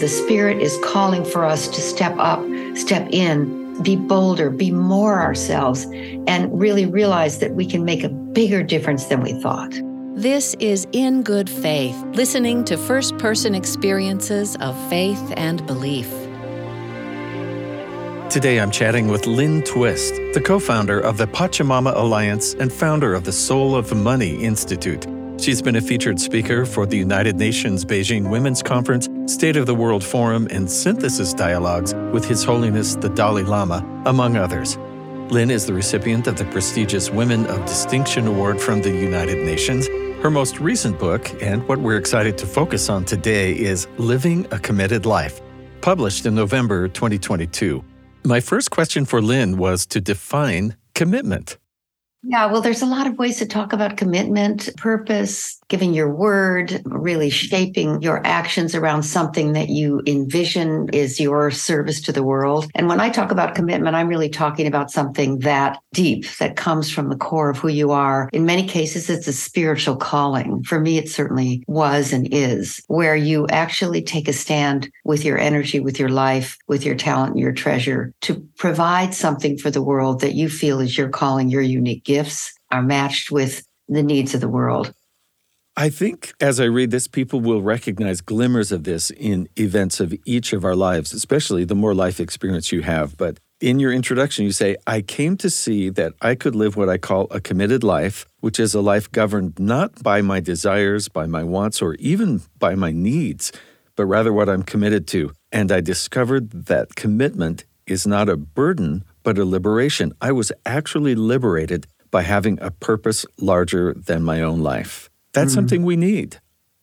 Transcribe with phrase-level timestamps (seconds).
[0.00, 2.44] the Spirit is calling for us to step up,
[2.76, 5.84] step in, be bolder, be more ourselves,
[6.26, 9.72] and really realize that we can make a bigger difference than we thought.
[10.14, 16.08] This is In Good Faith, listening to first person experiences of faith and belief.
[18.30, 23.14] Today I'm chatting with Lynn Twist, the co founder of the Pachamama Alliance and founder
[23.14, 25.06] of the Soul of Money Institute.
[25.38, 29.74] She's been a featured speaker for the United Nations Beijing Women's Conference, State of the
[29.74, 34.78] World Forum, and Synthesis Dialogues with His Holiness the Dalai Lama, among others.
[35.32, 39.88] Lynn is the recipient of the prestigious Women of Distinction Award from the United Nations.
[40.22, 44.60] Her most recent book, and what we're excited to focus on today, is Living a
[44.60, 45.40] Committed Life,
[45.80, 47.82] published in November 2022.
[48.24, 51.58] My first question for Lynn was to define commitment.
[52.28, 56.80] Yeah, well, there's a lot of ways to talk about commitment, purpose, giving your word,
[56.84, 62.66] really shaping your actions around something that you envision is your service to the world.
[62.74, 66.90] And when I talk about commitment, I'm really talking about something that deep, that comes
[66.90, 68.28] from the core of who you are.
[68.32, 70.62] In many cases, it's a spiritual calling.
[70.62, 75.38] For me, it certainly was and is, where you actually take a stand with your
[75.38, 79.82] energy, with your life, with your talent, and your treasure to provide something for the
[79.82, 84.34] world that you feel is your calling, your unique gifts are matched with the needs
[84.34, 84.92] of the world.
[85.78, 90.14] I think as I read this, people will recognize glimmers of this in events of
[90.24, 93.18] each of our lives, especially the more life experience you have.
[93.18, 96.88] But in your introduction, you say, I came to see that I could live what
[96.88, 101.26] I call a committed life, which is a life governed not by my desires, by
[101.26, 103.52] my wants, or even by my needs,
[103.96, 105.32] but rather what I'm committed to.
[105.52, 110.14] And I discovered that commitment is not a burden, but a liberation.
[110.22, 115.10] I was actually liberated by having a purpose larger than my own life.
[115.36, 115.54] That's mm-hmm.
[115.54, 116.40] something we need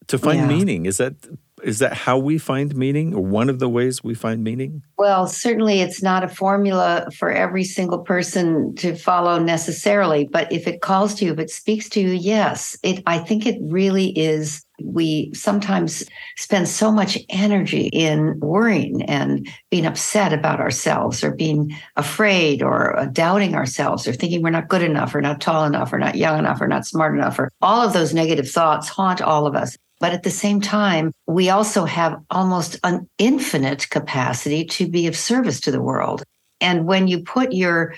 [0.08, 0.48] to find yeah.
[0.48, 0.86] meaning.
[0.86, 1.16] Is that
[1.64, 4.84] is that how we find meaning or one of the ways we find meaning?
[4.98, 10.68] Well, certainly it's not a formula for every single person to follow necessarily, but if
[10.68, 12.78] it calls to you, if it speaks to you, yes.
[12.84, 16.04] It I think it really is we sometimes
[16.36, 22.98] spend so much energy in worrying and being upset about ourselves or being afraid or
[22.98, 26.16] uh, doubting ourselves or thinking we're not good enough or not tall enough or not
[26.16, 29.56] young enough or not smart enough or all of those negative thoughts haunt all of
[29.56, 29.78] us.
[30.04, 35.16] But at the same time, we also have almost an infinite capacity to be of
[35.16, 36.24] service to the world.
[36.60, 37.96] And when you put your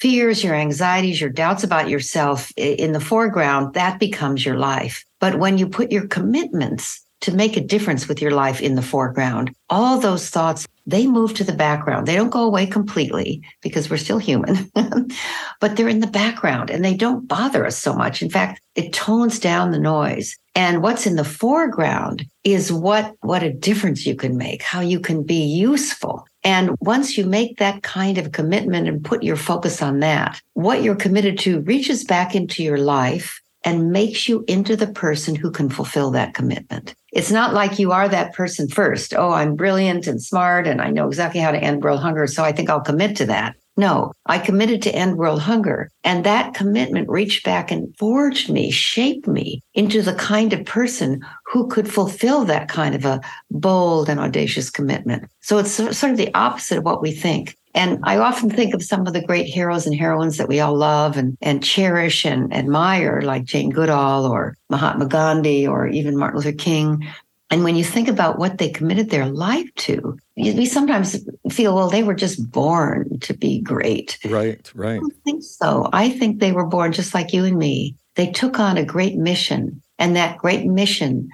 [0.00, 5.04] fears, your anxieties, your doubts about yourself in the foreground, that becomes your life.
[5.20, 8.80] But when you put your commitments to make a difference with your life in the
[8.80, 12.06] foreground, all those thoughts, they move to the background.
[12.06, 14.70] They don't go away completely because we're still human,
[15.60, 18.22] but they're in the background and they don't bother us so much.
[18.22, 20.36] In fact, it tones down the noise.
[20.54, 25.00] And what's in the foreground is what, what a difference you can make, how you
[25.00, 26.26] can be useful.
[26.44, 30.82] And once you make that kind of commitment and put your focus on that, what
[30.82, 35.50] you're committed to reaches back into your life and makes you into the person who
[35.50, 36.94] can fulfill that commitment.
[37.12, 39.14] It's not like you are that person first.
[39.14, 42.26] Oh, I'm brilliant and smart and I know exactly how to end world hunger.
[42.26, 43.56] So I think I'll commit to that.
[43.76, 45.90] No, I committed to end world hunger.
[46.04, 51.24] And that commitment reached back and forged me, shaped me into the kind of person
[51.46, 53.20] who could fulfill that kind of a
[53.50, 55.24] bold and audacious commitment.
[55.40, 57.56] So it's sort of the opposite of what we think.
[57.74, 60.76] And I often think of some of the great heroes and heroines that we all
[60.76, 66.38] love and, and cherish and admire, like Jane Goodall or Mahatma Gandhi or even Martin
[66.38, 67.06] Luther King.
[67.50, 71.18] And when you think about what they committed their life to, we sometimes
[71.50, 74.18] feel, well, they were just born to be great.
[74.24, 74.96] Right, right.
[74.96, 75.88] I don't think so.
[75.92, 77.96] I think they were born just like you and me.
[78.14, 81.28] They took on a great mission, and that great mission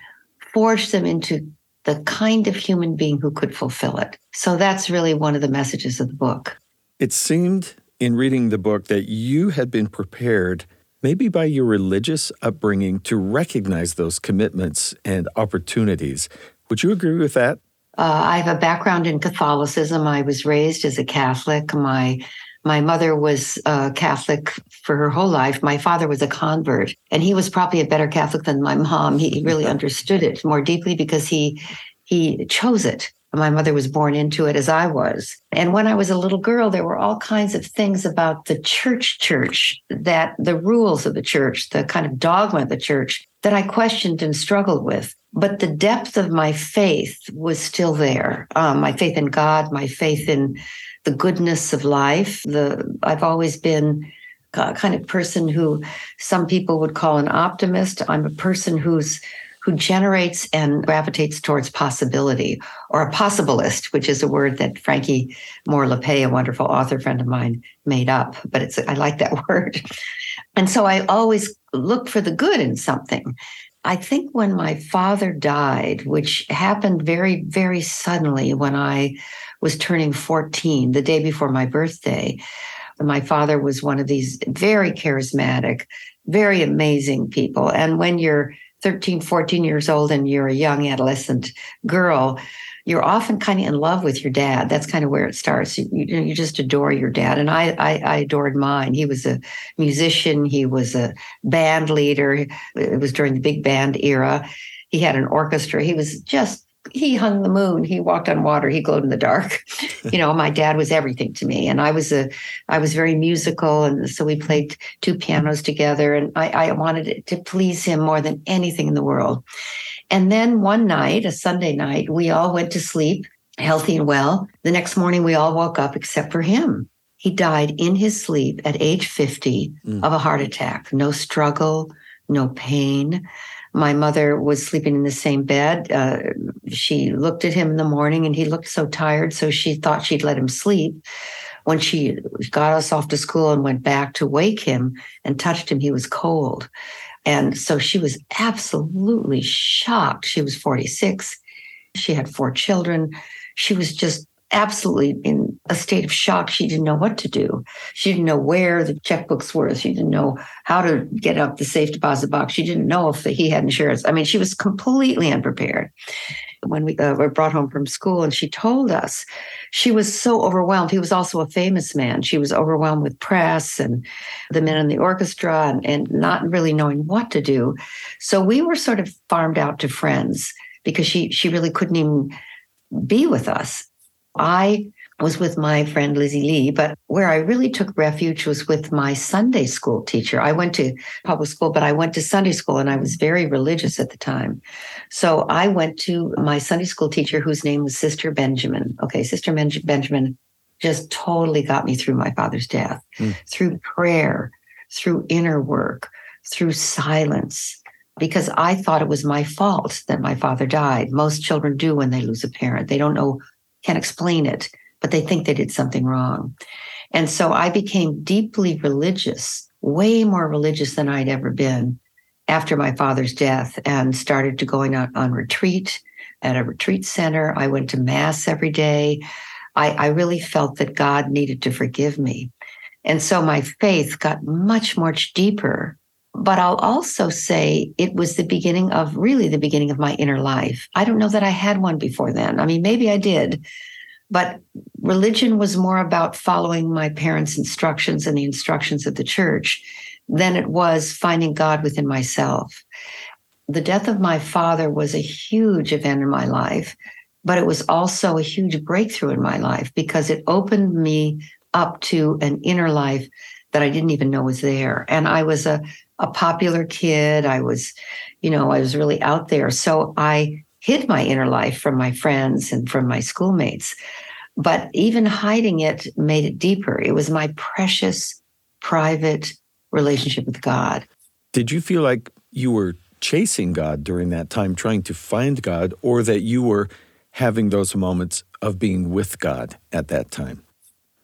[0.52, 1.50] forged them into
[1.84, 4.18] the kind of human being who could fulfill it.
[4.32, 6.58] So that's really one of the messages of the book.
[6.98, 10.66] It seemed in reading the book that you had been prepared
[11.02, 16.28] maybe by your religious upbringing, to recognize those commitments and opportunities.
[16.68, 17.58] Would you agree with that?
[17.98, 20.06] Uh, I have a background in Catholicism.
[20.06, 21.74] I was raised as a Catholic.
[21.74, 22.20] My
[22.64, 24.50] my mother was uh, Catholic
[24.82, 25.62] for her whole life.
[25.62, 29.18] My father was a convert, and he was probably a better Catholic than my mom.
[29.18, 31.60] He really understood it more deeply because he
[32.04, 33.12] he chose it.
[33.32, 35.36] My mother was born into it as I was.
[35.52, 38.58] And when I was a little girl, there were all kinds of things about the
[38.58, 43.28] church church that the rules of the church, the kind of dogma of the church
[43.42, 45.14] that I questioned and struggled with.
[45.32, 48.48] But the depth of my faith was still there.
[48.56, 50.58] Um, my faith in God, my faith in
[51.04, 52.42] the goodness of life.
[52.44, 54.10] The I've always been
[54.54, 55.82] a kind of person who
[56.18, 58.02] some people would call an optimist.
[58.08, 59.20] I'm a person who's
[59.62, 62.58] who generates and gravitates towards possibility,
[62.88, 65.36] or a possibilist, which is a word that Frankie
[65.68, 68.36] Moore Lappé, a wonderful author friend of mine, made up.
[68.48, 69.82] But it's I like that word.
[70.56, 73.36] And so I always look for the good in something.
[73.84, 79.16] I think when my father died, which happened very, very suddenly when I
[79.60, 82.38] was turning 14, the day before my birthday,
[82.98, 85.86] my father was one of these very charismatic,
[86.26, 87.70] very amazing people.
[87.70, 91.50] And when you're 13, 14 years old and you're a young adolescent
[91.86, 92.38] girl,
[92.86, 94.68] you're often kind of in love with your dad.
[94.68, 95.76] That's kind of where it starts.
[95.76, 97.38] You, you, you just adore your dad.
[97.38, 98.94] And I, I, I, adored mine.
[98.94, 99.40] He was a
[99.76, 101.14] musician, he was a
[101.44, 102.46] band leader.
[102.74, 104.48] It was during the big band era.
[104.88, 105.84] He had an orchestra.
[105.84, 107.84] He was just he hung the moon.
[107.84, 108.68] He walked on water.
[108.68, 109.64] He glowed in the dark.
[110.12, 111.68] You know my dad was everything to me.
[111.68, 112.30] And i was a
[112.68, 113.84] i was very musical.
[113.84, 116.14] And so we played two pianos together.
[116.14, 119.44] And i, I wanted to please him more than anything in the world.
[120.08, 123.26] And then one night a sunday night we all went to sleep
[123.58, 124.48] healthy and well.
[124.62, 126.88] The next morning we all woke up except for him.
[127.16, 130.02] He died in his sleep at age 50 mm.
[130.02, 130.92] of a heart attack.
[130.94, 131.90] No struggle
[132.30, 133.28] no pain
[133.72, 135.90] my mother was sleeping in the same bed.
[135.92, 136.18] Uh,
[136.68, 139.32] she looked at him in the morning and he looked so tired.
[139.32, 141.04] So she thought she'd let him sleep.
[141.64, 142.18] When she
[142.50, 144.94] got us off to school and went back to wake him
[145.24, 146.68] and touched him, he was cold.
[147.24, 150.24] And so she was absolutely shocked.
[150.24, 151.38] She was 46.
[151.94, 153.10] She had four children.
[153.56, 156.50] She was just absolutely in a state of shock.
[156.50, 157.64] She didn't know what to do.
[157.94, 159.74] She didn't know where the checkbooks were.
[159.74, 162.52] She didn't know how to get up the safe deposit box.
[162.52, 164.04] She didn't know if he had insurance.
[164.04, 165.90] I mean, she was completely unprepared.
[166.66, 169.24] When we uh, were brought home from school, and she told us
[169.70, 170.90] she was so overwhelmed.
[170.90, 172.20] He was also a famous man.
[172.20, 174.04] She was overwhelmed with press and
[174.50, 177.76] the men in the orchestra and, and not really knowing what to do.
[178.18, 180.52] So we were sort of farmed out to friends
[180.84, 182.30] because she she really couldn't even
[183.06, 183.89] be with us
[184.36, 184.90] I
[185.20, 189.12] was with my friend Lizzie Lee, but where I really took refuge was with my
[189.12, 190.40] Sunday school teacher.
[190.40, 190.94] I went to
[191.24, 194.16] public school, but I went to Sunday school and I was very religious at the
[194.16, 194.62] time.
[195.10, 198.96] So I went to my Sunday school teacher whose name was Sister Benjamin.
[199.02, 200.38] Okay, Sister Benjamin
[200.80, 203.36] just totally got me through my father's death, mm.
[203.46, 204.50] through prayer,
[204.90, 206.08] through inner work,
[206.46, 207.76] through silence.
[208.18, 211.10] Because I thought it was my fault that my father died.
[211.10, 212.88] Most children do when they lose a parent.
[212.88, 213.40] They don't know
[213.82, 214.68] can't explain it,
[215.00, 216.54] but they think they did something wrong.
[217.12, 221.98] And so I became deeply religious, way more religious than I'd ever been
[222.48, 226.02] after my father's death, and started to going on, on retreat
[226.42, 227.54] at a retreat center.
[227.56, 229.20] I went to mass every day.
[229.76, 232.50] I, I really felt that God needed to forgive me.
[233.04, 235.96] And so my faith got much, much deeper.
[236.32, 240.38] But I'll also say it was the beginning of really the beginning of my inner
[240.38, 240.88] life.
[240.94, 242.60] I don't know that I had one before then.
[242.60, 243.66] I mean, maybe I did,
[244.30, 244.60] but
[245.02, 249.82] religion was more about following my parents' instructions and the instructions of the church
[250.28, 252.84] than it was finding God within myself.
[253.68, 256.96] The death of my father was a huge event in my life,
[257.44, 261.40] but it was also a huge breakthrough in my life because it opened me
[261.74, 263.28] up to an inner life
[263.72, 265.04] that I didn't even know was there.
[265.08, 265.82] And I was a,
[266.20, 267.44] a popular kid.
[267.44, 267.92] I was,
[268.40, 269.70] you know, I was really out there.
[269.70, 273.96] So I hid my inner life from my friends and from my schoolmates.
[274.56, 277.00] But even hiding it made it deeper.
[277.00, 278.40] It was my precious,
[278.80, 279.52] private
[279.90, 281.06] relationship with God.
[281.52, 285.94] Did you feel like you were chasing God during that time, trying to find God,
[286.02, 286.88] or that you were
[287.32, 290.62] having those moments of being with God at that time?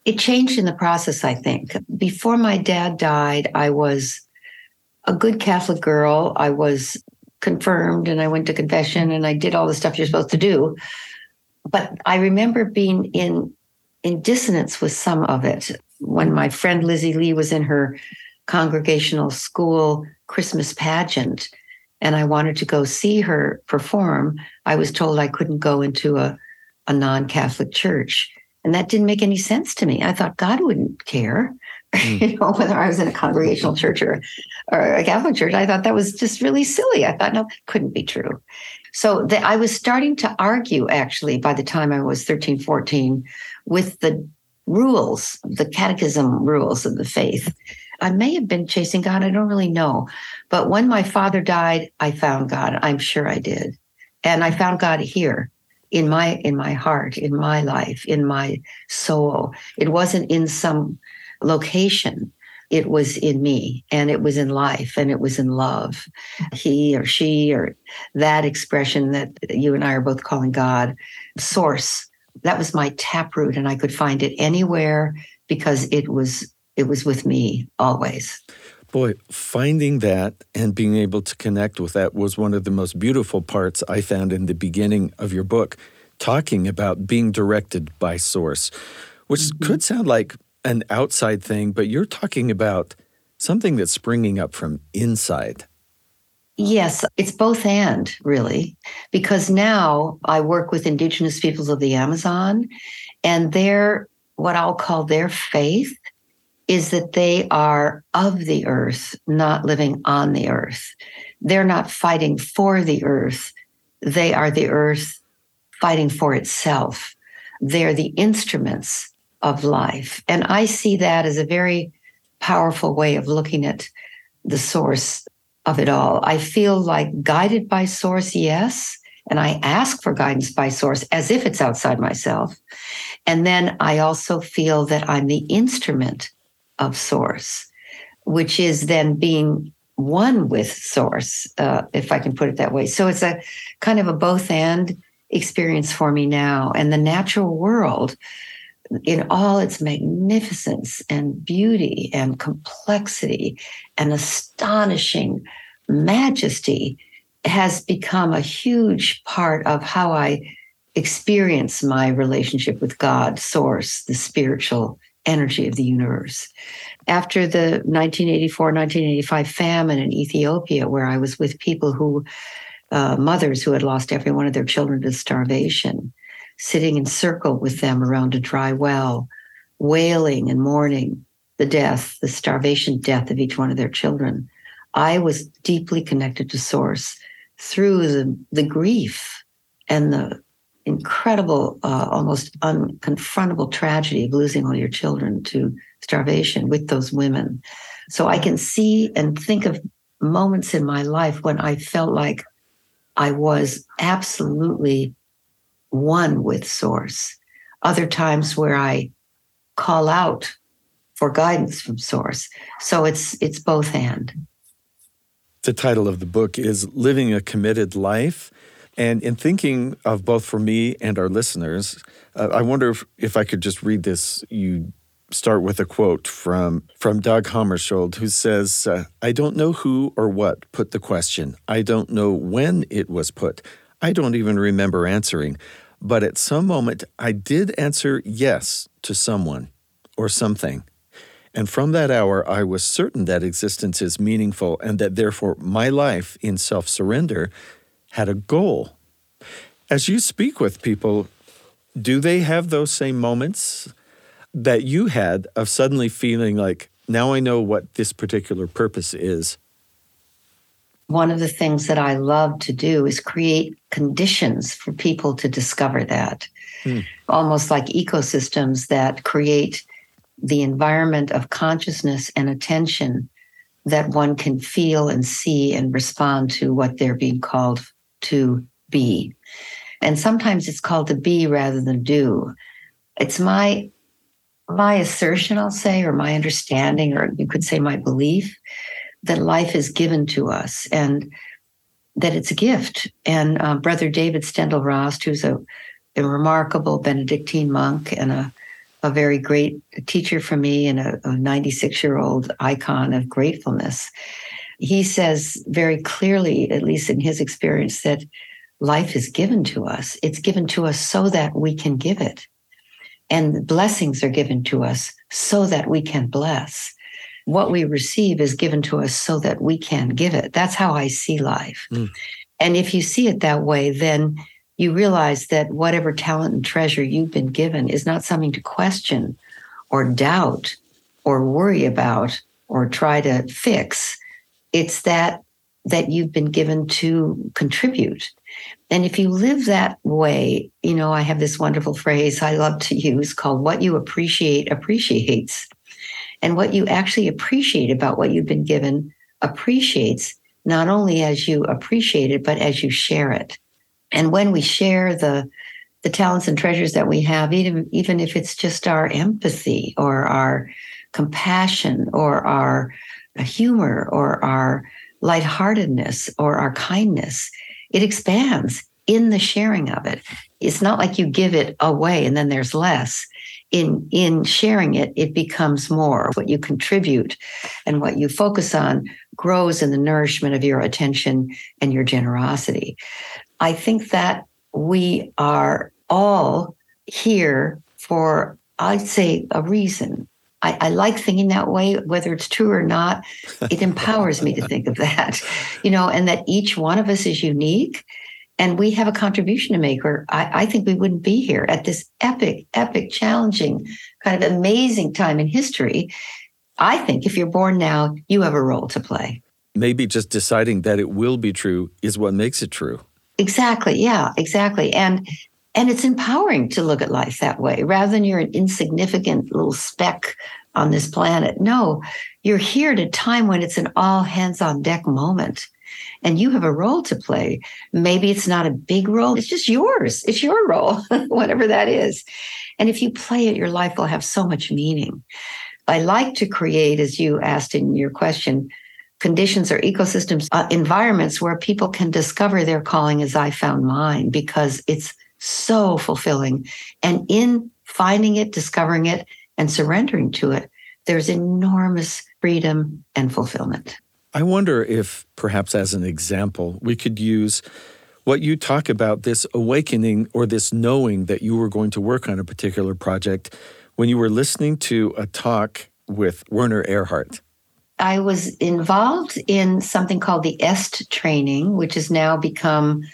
[0.04, 1.76] It changed in the process, I think.
[1.96, 4.25] Before my dad died, I was
[5.06, 6.32] a good Catholic girl.
[6.36, 7.02] I was
[7.40, 10.36] confirmed and I went to confession and I did all the stuff you're supposed to
[10.36, 10.76] do.
[11.68, 13.52] But I remember being in
[14.02, 15.72] in dissonance with some of it.
[15.98, 17.98] When my friend Lizzie Lee was in her
[18.46, 21.48] congregational school Christmas pageant
[22.00, 26.18] and I wanted to go see her perform, I was told I couldn't go into
[26.18, 26.38] a,
[26.86, 28.30] a non-Catholic church.
[28.64, 30.02] And that didn't make any sense to me.
[30.02, 31.52] I thought God wouldn't care,
[31.96, 32.32] mm.
[32.32, 34.20] you know, whether I was in a congregational church or,
[34.72, 35.54] or a Catholic church.
[35.54, 37.04] I thought that was just really silly.
[37.04, 38.40] I thought, no, couldn't be true.
[38.92, 43.24] So the, I was starting to argue actually by the time I was 13, 14
[43.66, 44.26] with the
[44.66, 47.54] rules, the catechism rules of the faith.
[48.00, 49.22] I may have been chasing God.
[49.22, 50.08] I don't really know.
[50.48, 52.78] But when my father died, I found God.
[52.82, 53.76] I'm sure I did.
[54.22, 55.50] And I found God here
[55.90, 60.98] in my in my heart in my life in my soul it wasn't in some
[61.42, 62.32] location
[62.70, 66.06] it was in me and it was in life and it was in love.
[66.52, 67.76] He or she or
[68.14, 70.96] that expression that you and I are both calling God,
[71.38, 72.08] source.
[72.42, 75.14] That was my taproot, and I could find it anywhere
[75.48, 78.42] because it was it was with me always.
[78.92, 82.98] Boy, finding that and being able to connect with that was one of the most
[82.98, 85.76] beautiful parts I found in the beginning of your book,
[86.18, 88.70] talking about being directed by source,
[89.28, 89.66] which mm-hmm.
[89.66, 92.94] could sound like an outside thing, but you're talking about
[93.38, 95.64] something that's springing up from inside.
[96.58, 98.76] Yes, it's both and really,
[99.12, 102.68] because now I work with indigenous peoples of the Amazon,
[103.22, 105.96] and their what I'll call their faith
[106.66, 110.94] is that they are of the earth, not living on the earth.
[111.40, 113.52] They're not fighting for the earth.
[114.00, 115.20] They are the earth
[115.80, 117.14] fighting for itself.
[117.60, 120.22] They're the instruments of life.
[120.28, 121.92] And I see that as a very
[122.40, 123.88] powerful way of looking at
[124.44, 125.26] the source
[125.64, 126.20] of it all.
[126.22, 128.98] I feel like guided by source, yes.
[129.28, 132.56] And I ask for guidance by source as if it's outside myself.
[133.26, 136.30] And then I also feel that I'm the instrument
[136.78, 137.66] of source,
[138.24, 142.86] which is then being one with source, uh, if I can put it that way.
[142.86, 143.42] So it's a
[143.80, 146.70] kind of a both and experience for me now.
[146.76, 148.14] And the natural world,
[149.04, 153.58] in all its magnificence and beauty and complexity
[153.96, 155.44] and astonishing
[155.88, 156.98] majesty,
[157.44, 160.40] has become a huge part of how I
[160.94, 166.48] experience my relationship with God, Source, the spiritual energy of the universe.
[167.06, 172.24] After the 1984 1985 famine in Ethiopia, where I was with people who,
[172.90, 176.12] uh, mothers who had lost every one of their children to starvation,
[176.58, 179.28] sitting in circle with them around a dry well,
[179.78, 181.24] wailing and mourning
[181.58, 184.48] the death, the starvation death of each one of their children.
[184.94, 187.18] I was deeply connected to Source
[187.58, 189.42] through the, the grief
[189.88, 190.42] and the
[190.84, 197.62] incredible, uh, almost unconfrontable tragedy of losing all your children to starvation with those women.
[198.08, 199.80] So I can see and think of
[200.20, 202.44] moments in my life when I felt like
[203.16, 205.14] I was absolutely
[205.90, 207.36] one with Source.
[207.82, 209.10] Other times where I
[209.76, 210.52] call out
[211.14, 212.48] for guidance from Source.
[212.80, 214.46] So it's it's both and.
[215.62, 218.52] The title of the book is Living a Committed Life.
[218.96, 222.02] And in thinking of both for me and our listeners,
[222.34, 224.42] uh, I wonder if, if I could just read this.
[224.48, 224.92] You
[225.30, 230.14] start with a quote from, from Dag Hammarskjöld, who says, uh, I don't know who
[230.16, 231.56] or what put the question.
[231.66, 233.60] I don't know when it was put.
[234.00, 235.56] I don't even remember answering.
[236.00, 239.70] But at some moment, I did answer yes to someone
[240.16, 240.84] or something.
[241.54, 245.88] And from that hour, I was certain that existence is meaningful and that therefore my
[245.88, 247.50] life in self surrender
[248.10, 248.96] had a goal.
[249.88, 251.28] As you speak with people,
[251.98, 253.92] do they have those same moments
[254.52, 259.56] that you had of suddenly feeling like, now I know what this particular purpose is?
[261.08, 265.48] One of the things that I love to do is create conditions for people to
[265.48, 266.48] discover that,
[266.82, 267.00] hmm.
[267.28, 269.84] almost like ecosystems that create
[270.42, 273.28] the environment of consciousness and attention
[273.84, 277.80] that one can feel and see and respond to what they're being called
[278.20, 279.34] to be.
[280.02, 282.54] And sometimes it's called to be rather than do.
[283.18, 283.90] It's my
[284.68, 288.58] my assertion, I'll say, or my understanding, or you could say my belief,
[289.26, 291.32] that life is given to us and
[292.16, 293.10] that it's a gift.
[293.24, 295.58] And uh, Brother David Steindl-Rast, who's a,
[296.16, 298.52] a, remarkable Benedictine monk and a,
[299.02, 304.10] a very great teacher for me and a 96 year old icon of gratefulness,
[304.78, 308.22] he says very clearly, at least in his experience, that
[308.80, 310.18] life is given to us.
[310.22, 312.46] It's given to us so that we can give it.
[313.30, 316.94] And blessings are given to us so that we can bless.
[317.46, 320.52] What we receive is given to us so that we can give it.
[320.52, 321.88] That's how I see life.
[321.90, 322.10] Mm.
[322.60, 324.36] And if you see it that way, then
[324.76, 329.36] you realize that whatever talent and treasure you've been given is not something to question
[329.90, 330.76] or doubt
[331.24, 334.18] or worry about or try to fix
[334.76, 335.42] it's that
[335.86, 338.30] that you've been given to contribute.
[338.90, 342.80] And if you live that way, you know, I have this wonderful phrase I love
[342.82, 345.68] to use called what you appreciate appreciates.
[346.42, 349.12] And what you actually appreciate about what you've been given
[349.42, 353.58] appreciates not only as you appreciate it, but as you share it.
[354.12, 355.48] And when we share the
[356.02, 360.22] the talents and treasures that we have, even, even if it's just our empathy or
[360.22, 360.70] our
[361.12, 362.94] compassion or our
[363.38, 364.88] humor or our
[365.20, 367.50] lightheartedness or our kindness,
[367.90, 370.22] it expands in the sharing of it.
[370.60, 373.26] It's not like you give it away and then there's less.
[373.72, 376.30] In in sharing it, it becomes more.
[376.34, 377.36] What you contribute
[377.84, 382.96] and what you focus on grows in the nourishment of your attention and your generosity.
[383.58, 390.28] I think that we are all here for, I'd say, a reason.
[390.62, 393.24] I, I, like thinking that way, whether it's true or not.
[393.70, 395.40] It empowers me to think of that,
[395.82, 398.04] you know, and that each one of us is unique
[398.58, 401.66] and we have a contribution to make, or I, I think we wouldn't be here
[401.68, 403.86] at this epic, epic, challenging,
[404.24, 406.08] kind of amazing time in history.
[406.78, 409.42] I think if you're born now, you have a role to play.
[409.74, 413.00] Maybe just deciding that it will be true is what makes it true.
[413.38, 414.00] Exactly.
[414.00, 414.92] Yeah, exactly.
[414.92, 415.28] And
[415.74, 419.74] and it's empowering to look at life that way rather than you're an insignificant little
[419.74, 420.34] speck
[420.74, 421.60] on this planet.
[421.60, 422.02] No,
[422.42, 425.68] you're here at a time when it's an all hands on deck moment
[426.26, 427.60] and you have a role to play.
[427.92, 430.24] Maybe it's not a big role, it's just yours.
[430.24, 432.24] It's your role, whatever that is.
[432.80, 435.22] And if you play it, your life will have so much meaning.
[435.86, 438.68] I like to create, as you asked in your question,
[439.20, 444.30] conditions or ecosystems, uh, environments where people can discover their calling as I found mine
[444.30, 446.66] because it's so fulfilling.
[447.04, 450.70] And in finding it, discovering it, and surrendering to it,
[451.06, 453.96] there's enormous freedom and fulfillment.
[454.36, 457.62] I wonder if, perhaps as an example, we could use
[458.24, 462.28] what you talk about this awakening or this knowing that you were going to work
[462.28, 463.56] on a particular project
[463.94, 467.40] when you were listening to a talk with Werner Erhard.
[467.98, 473.04] I was involved in something called the EST training, which has now become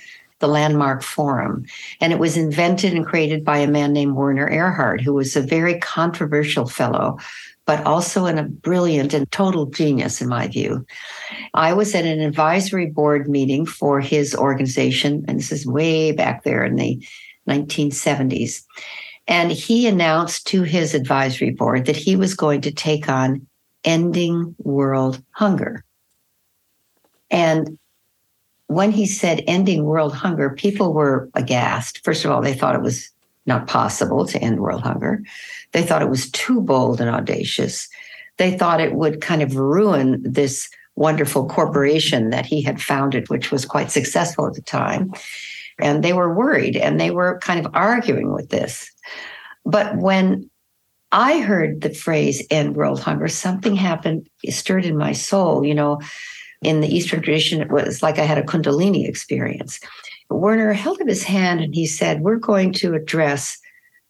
[0.41, 1.67] the Landmark Forum.
[2.00, 5.41] And it was invented and created by a man named Werner Erhard, who was a
[5.41, 7.19] very controversial fellow,
[7.66, 10.85] but also in a brilliant and total genius, in my view.
[11.54, 16.45] I was at an advisory board meeting for his organization, and this is way back
[16.45, 17.04] there in the
[17.49, 18.62] 1970s.
[19.28, 23.47] And he announced to his advisory board that he was going to take on
[23.84, 25.84] ending world hunger.
[27.30, 27.78] And
[28.67, 32.02] when he said ending world hunger, people were aghast.
[32.04, 33.10] First of all, they thought it was
[33.47, 35.23] not possible to end world hunger.
[35.73, 37.89] They thought it was too bold and audacious.
[38.39, 43.50] They thought it would kind of ruin this wonderful corporation that he had founded, which
[43.50, 45.13] was quite successful at the time.
[45.78, 48.91] And they were worried and they were kind of arguing with this.
[49.65, 50.50] But when
[51.13, 55.65] I heard the phrase end world hunger, something happened, stirred in my soul.
[55.65, 56.00] You know,
[56.63, 59.81] in the Eastern tradition, it was like I had a Kundalini experience.
[60.34, 63.58] Werner held up his hand and he said, We're going to address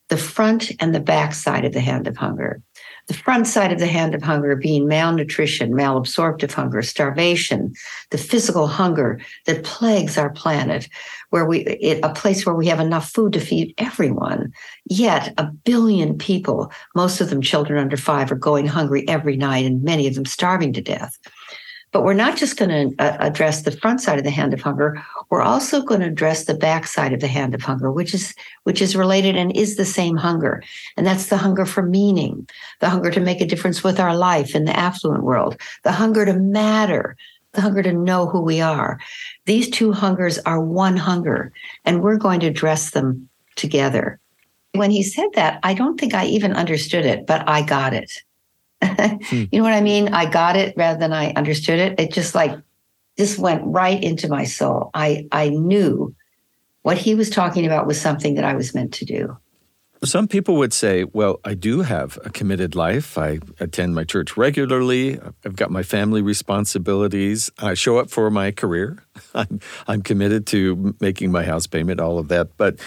[0.09, 2.61] the front and the back side of the hand of hunger.
[3.09, 7.73] The front side of the hand of hunger being malnutrition, malabsorptive hunger, starvation,
[8.11, 10.89] the physical hunger that plagues our planet,
[11.31, 14.53] where we, it, a place where we have enough food to feed everyone.
[14.85, 19.65] Yet a billion people, most of them children under five, are going hungry every night
[19.65, 21.19] and many of them starving to death.
[21.93, 24.63] But we're not just going to uh, address the front side of the hand of
[24.63, 25.03] hunger.
[25.29, 28.35] We're also going to address the back side of the hand of hunger, which is
[28.65, 30.63] which is related and is the same hunger.
[30.97, 32.49] And that's the hunger for meaning,
[32.81, 36.25] the hunger to make a difference with our life in the affluent world, the hunger
[36.25, 37.17] to matter,
[37.53, 38.99] the hunger to know who we are.
[39.45, 41.53] These two hungers are one hunger,
[41.85, 44.19] and we're going to address them together.
[44.75, 48.11] When he said that, I don't think I even understood it, but I got it.
[48.83, 49.45] Hmm.
[49.53, 50.09] You know what I mean?
[50.09, 52.01] I got it rather than I understood it.
[52.01, 52.59] It just like
[53.17, 54.91] just went right into my soul.
[54.95, 56.15] I I knew
[56.83, 59.39] what he was talking about was something that I was meant to do.
[60.05, 63.17] Some people would say, well, I do have a committed life.
[63.17, 65.21] I attend my church regularly.
[65.45, 67.53] I've got my family responsibilities.
[67.59, 69.05] I show up for my career.
[69.35, 72.57] I'm, I'm committed to making my house payment, all of that.
[72.57, 72.81] But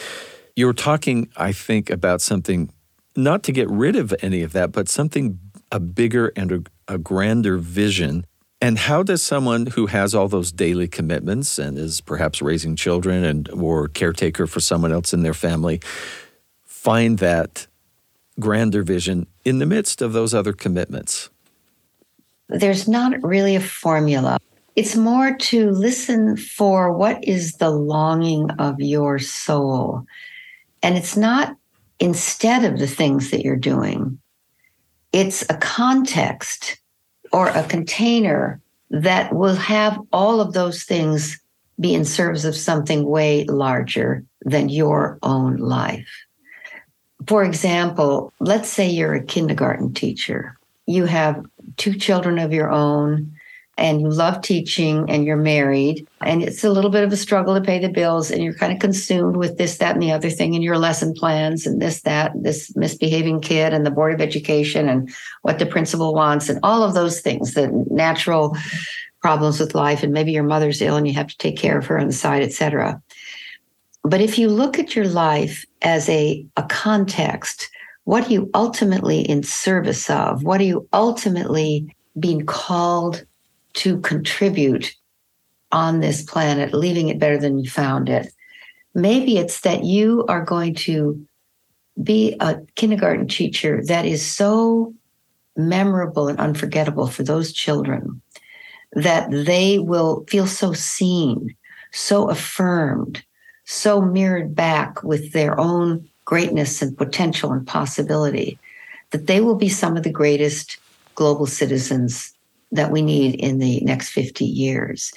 [0.57, 2.69] you're talking, I think, about something
[3.15, 5.39] not to get rid of any of that, but something
[5.75, 8.25] a bigger and a, a grander vision.
[8.61, 13.25] And how does someone who has all those daily commitments and is perhaps raising children
[13.25, 15.81] and or caretaker for someone else in their family
[16.63, 17.67] find that
[18.39, 21.29] grander vision in the midst of those other commitments?
[22.47, 24.37] There's not really a formula.
[24.77, 30.05] It's more to listen for what is the longing of your soul.
[30.81, 31.57] And it's not
[31.99, 34.19] instead of the things that you're doing,
[35.15, 36.79] it's a context
[37.31, 41.39] or a container that will have all of those things
[41.79, 46.07] be in service of something way larger than your own life.
[47.27, 51.45] For example, let's say you're a kindergarten teacher you have
[51.77, 53.34] two children of your own
[53.77, 57.53] and you love teaching and you're married and it's a little bit of a struggle
[57.53, 60.29] to pay the bills and you're kind of consumed with this that and the other
[60.29, 64.21] thing and your lesson plans and this that this misbehaving kid and the board of
[64.21, 68.55] education and what the principal wants and all of those things the natural
[69.21, 71.85] problems with life and maybe your mother's ill and you have to take care of
[71.85, 73.01] her on the side etc
[74.03, 77.69] but if you look at your life as a, a context
[78.05, 80.43] what are you ultimately in service of?
[80.43, 83.25] What are you ultimately being called
[83.75, 84.95] to contribute
[85.71, 88.31] on this planet, leaving it better than you found it.
[88.93, 91.25] Maybe it's that you are going to
[92.01, 94.93] be a kindergarten teacher that is so
[95.55, 98.21] memorable and unforgettable for those children
[98.93, 101.55] that they will feel so seen,
[101.91, 103.23] so affirmed,
[103.65, 108.57] so mirrored back with their own greatness and potential and possibility
[109.11, 110.77] that they will be some of the greatest
[111.15, 112.34] global citizens
[112.75, 115.11] that we need in the next 50 years.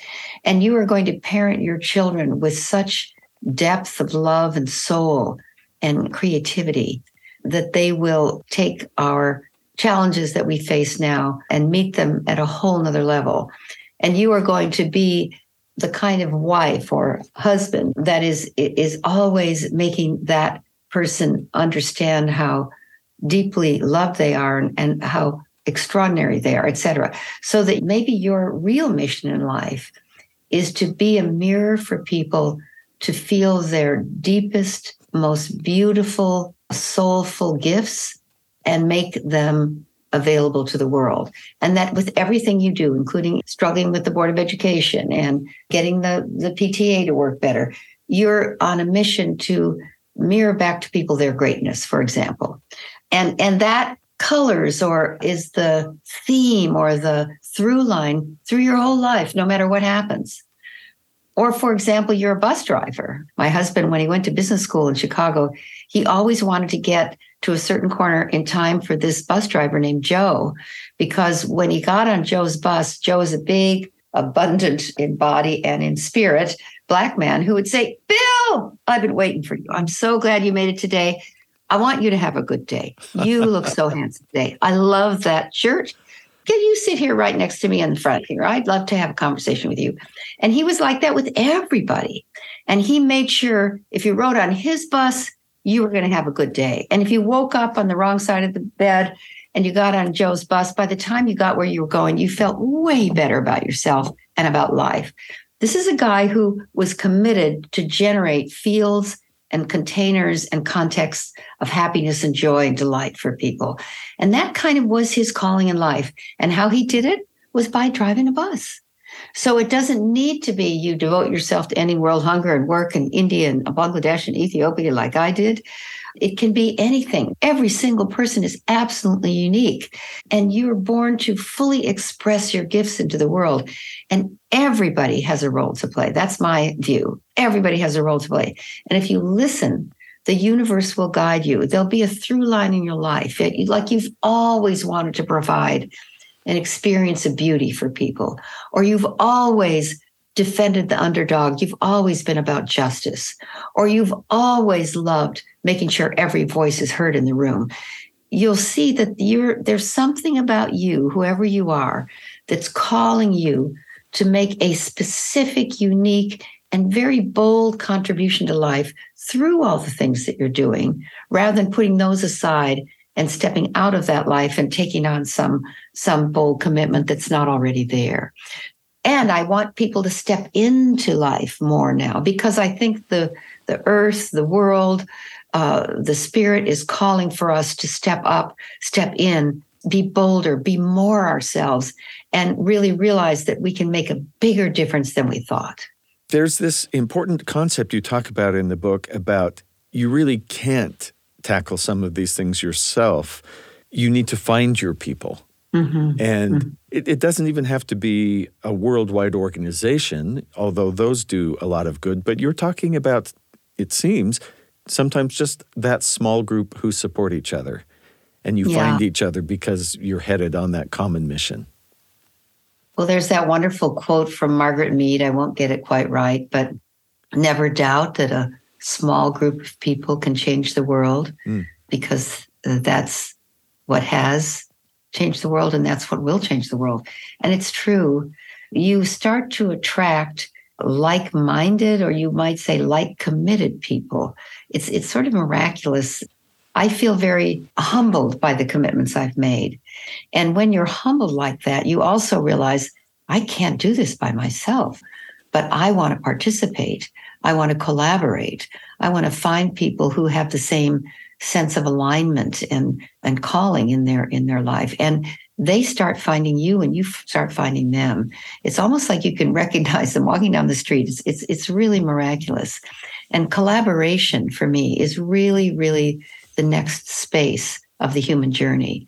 [0.44, 3.12] And you are going to parent your children with such
[3.54, 5.38] depth of love and soul
[5.82, 7.02] and creativity
[7.44, 12.46] that they will take our challenges that we face now and meet them at a
[12.46, 13.50] whole nother level.
[14.00, 15.38] And you are going to be
[15.76, 22.70] the kind of wife or husband that is is always making that person understand how
[23.26, 27.16] deeply loved they are and, and how extraordinary there, etc.
[27.42, 29.92] So that maybe your real mission in life
[30.50, 32.58] is to be a mirror for people
[33.00, 38.18] to feel their deepest, most beautiful, soulful gifts
[38.64, 41.30] and make them available to the world.
[41.60, 46.00] And that with everything you do, including struggling with the Board of Education and getting
[46.00, 47.74] the, the PTA to work better,
[48.08, 49.78] you're on a mission to
[50.16, 52.60] mirror back to people their greatness, for example.
[53.10, 58.98] And, and that colors or is the theme or the through line through your whole
[58.98, 60.42] life, no matter what happens.
[61.36, 63.24] Or, for example, you're a bus driver.
[63.36, 65.50] My husband, when he went to business school in Chicago,
[65.88, 69.78] he always wanted to get to a certain corner in time for this bus driver
[69.78, 70.54] named Joe,
[70.98, 75.80] because when he got on Joe's bus, Joe is a big, abundant in body and
[75.80, 79.66] in spirit black man who would say, Bill, I've been waiting for you.
[79.70, 81.22] I'm so glad you made it today.
[81.70, 82.96] I want you to have a good day.
[83.14, 84.56] You look so handsome today.
[84.62, 85.94] I love that shirt.
[86.46, 88.42] Can you sit here right next to me in the front here?
[88.42, 89.98] I'd love to have a conversation with you.
[90.38, 92.24] And he was like that with everybody.
[92.66, 95.30] And he made sure if you rode on his bus,
[95.64, 96.86] you were going to have a good day.
[96.90, 99.14] And if you woke up on the wrong side of the bed
[99.54, 102.16] and you got on Joe's bus, by the time you got where you were going,
[102.16, 105.12] you felt way better about yourself and about life.
[105.60, 109.18] This is a guy who was committed to generate fields
[109.50, 113.78] and containers and contexts of happiness and joy and delight for people.
[114.18, 116.12] And that kind of was his calling in life.
[116.38, 118.80] And how he did it was by driving a bus.
[119.34, 122.96] So it doesn't need to be you devote yourself to ending world hunger and work
[122.96, 125.64] in India and Bangladesh and Ethiopia like I did.
[126.16, 127.36] It can be anything.
[127.42, 129.96] Every single person is absolutely unique.
[130.30, 133.70] And you're born to fully express your gifts into the world.
[134.10, 136.10] And everybody has a role to play.
[136.10, 137.20] That's my view.
[137.36, 138.56] Everybody has a role to play.
[138.90, 139.92] And if you listen,
[140.24, 141.66] the universe will guide you.
[141.66, 145.90] There'll be a through line in your life, like you've always wanted to provide
[146.48, 148.40] an experience of beauty for people,
[148.72, 150.00] or you've always
[150.34, 151.60] defended the underdog.
[151.60, 153.36] You've always been about justice,
[153.74, 157.68] or you've always loved making sure every voice is heard in the room.
[158.30, 159.16] You'll see that
[159.64, 162.08] there's something about you, whoever you are,
[162.46, 163.74] that's calling you
[164.12, 170.26] to make a specific, unique, and very bold contribution to life through all the things
[170.26, 172.82] that you're doing, rather than putting those aside
[173.18, 175.62] and stepping out of that life and taking on some
[175.94, 178.32] some bold commitment that's not already there
[179.04, 183.32] and I want people to step into life more now because I think the
[183.66, 185.06] the earth, the world,
[185.54, 190.76] uh, the spirit is calling for us to step up, step in, be bolder, be
[190.76, 191.94] more ourselves,
[192.32, 195.86] and really realize that we can make a bigger difference than we thought.
[196.30, 201.76] There's this important concept you talk about in the book about you really can't tackle
[201.76, 203.42] some of these things yourself.
[203.90, 205.40] You need to find your people.
[205.74, 206.20] Mm-hmm.
[206.20, 206.68] And mm-hmm.
[206.90, 211.86] It, it, doesn't even have to be a worldwide organization, although those do a lot
[211.86, 212.24] of good.
[212.24, 213.32] But you're talking about,
[213.76, 214.40] it seems,
[214.86, 217.84] sometimes just that small group who support each other.
[218.42, 218.76] And you yeah.
[218.76, 221.66] find each other because you're headed on that common mission.
[222.96, 225.20] Well, there's that wonderful quote from Margaret Mead.
[225.20, 226.72] I won't get it quite right, but
[227.34, 231.66] never doubt that a small group of people can change the world mm.
[231.88, 233.34] because uh, that's
[233.86, 234.64] what has
[235.12, 237.06] changed the world, and that's what will change the world.
[237.40, 238.30] And it's true.
[238.70, 240.50] You start to attract
[240.82, 244.36] like minded, or you might say like committed people.
[244.70, 246.22] It's, it's sort of miraculous.
[246.74, 249.80] I feel very humbled by the commitments I've made.
[250.32, 252.92] And when you're humbled like that, you also realize
[253.28, 255.00] I can't do this by myself,
[255.50, 257.10] but I want to participate.
[257.42, 258.68] I want to collaborate.
[259.00, 261.04] I want to find people who have the same
[261.40, 264.94] sense of alignment and and calling in their in their life.
[264.98, 268.30] And they start finding you and you start finding them.
[268.64, 271.08] It's almost like you can recognize them walking down the street.
[271.08, 272.80] It's it's, it's really miraculous.
[273.30, 276.24] And collaboration for me is really really
[276.56, 279.06] the next space of the human journey.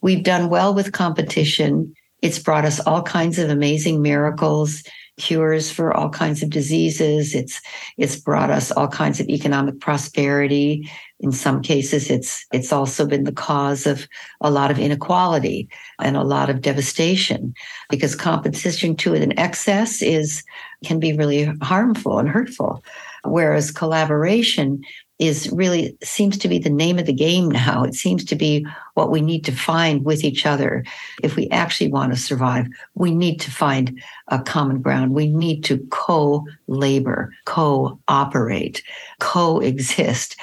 [0.00, 1.94] We've done well with competition.
[2.22, 4.82] It's brought us all kinds of amazing miracles
[5.18, 7.34] cures for all kinds of diseases.
[7.34, 7.60] It's
[7.98, 10.90] it's brought us all kinds of economic prosperity.
[11.20, 14.08] In some cases, it's it's also been the cause of
[14.40, 17.54] a lot of inequality and a lot of devastation
[17.90, 20.42] because competition to it in excess is
[20.84, 22.82] can be really harmful and hurtful.
[23.24, 24.82] Whereas collaboration
[25.22, 27.84] is really seems to be the name of the game now.
[27.84, 30.84] It seems to be what we need to find with each other.
[31.22, 35.14] If we actually want to survive, we need to find a common ground.
[35.14, 38.82] We need to co labor, co-operate,
[39.20, 40.36] coexist,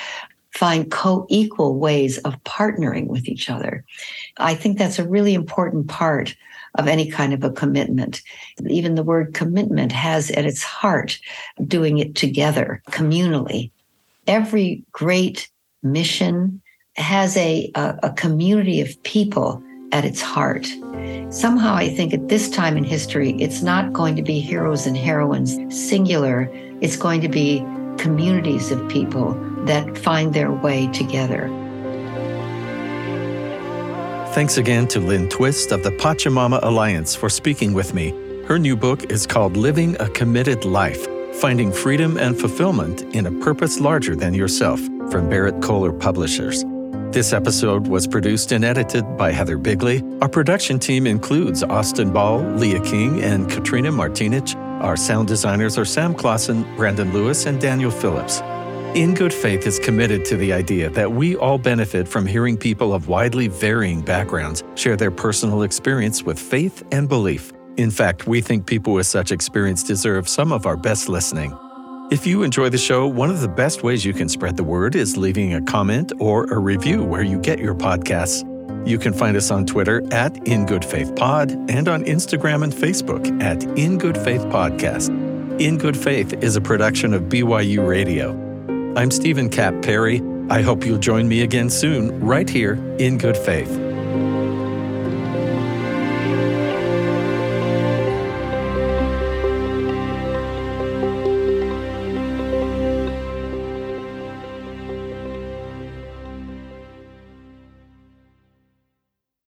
[0.52, 3.84] find co equal ways of partnering with each other.
[4.38, 6.38] I think that's a really important part
[6.76, 8.22] of any kind of a commitment.
[8.70, 11.20] Even the word commitment has at its heart
[11.68, 13.72] doing it together, communally
[14.30, 15.50] every great
[15.84, 16.62] mission
[16.96, 19.62] has a, a, a community of people
[19.92, 20.68] at its heart.
[21.32, 24.96] Somehow, I think at this time in history, it's not going to be heroes and
[24.96, 26.48] heroines singular.
[26.80, 27.65] It's going to be
[27.98, 29.34] communities of people
[29.65, 31.48] that find their way together.
[34.34, 38.12] Thanks again to Lynn Twist of the Pachamama Alliance for speaking with me.
[38.46, 43.32] Her new book is called Living a Committed Life Finding Freedom and Fulfillment in a
[43.32, 46.65] Purpose Larger Than Yourself from Berrett-Koehler Publishers.
[47.13, 50.04] This episode was produced and edited by Heather Bigley.
[50.22, 54.56] Our production team includes Austin Ball, Leah King, and Katrina Martinich.
[54.82, 58.42] Our sound designers are Sam Clausen, Brandon Lewis, and Daniel Phillips.
[58.96, 62.94] In Good Faith is committed to the idea that we all benefit from hearing people
[62.94, 67.54] of widely varying backgrounds share their personal experience with faith and belief.
[67.80, 71.58] In fact, we think people with such experience deserve some of our best listening.
[72.12, 74.98] If you enjoy the show, one of the best ways you can spread the word
[74.98, 78.44] is leaving a comment or a review where you get your podcasts.
[78.86, 82.74] You can find us on Twitter at In Good Faith Pod and on Instagram and
[82.74, 85.08] Facebook at In Good Faith Podcast.
[85.62, 88.32] In Good Faith is a production of BYU Radio.
[88.98, 90.22] I'm Stephen Kapp Perry.
[90.50, 93.88] I hope you'll join me again soon, right here in Good Faith.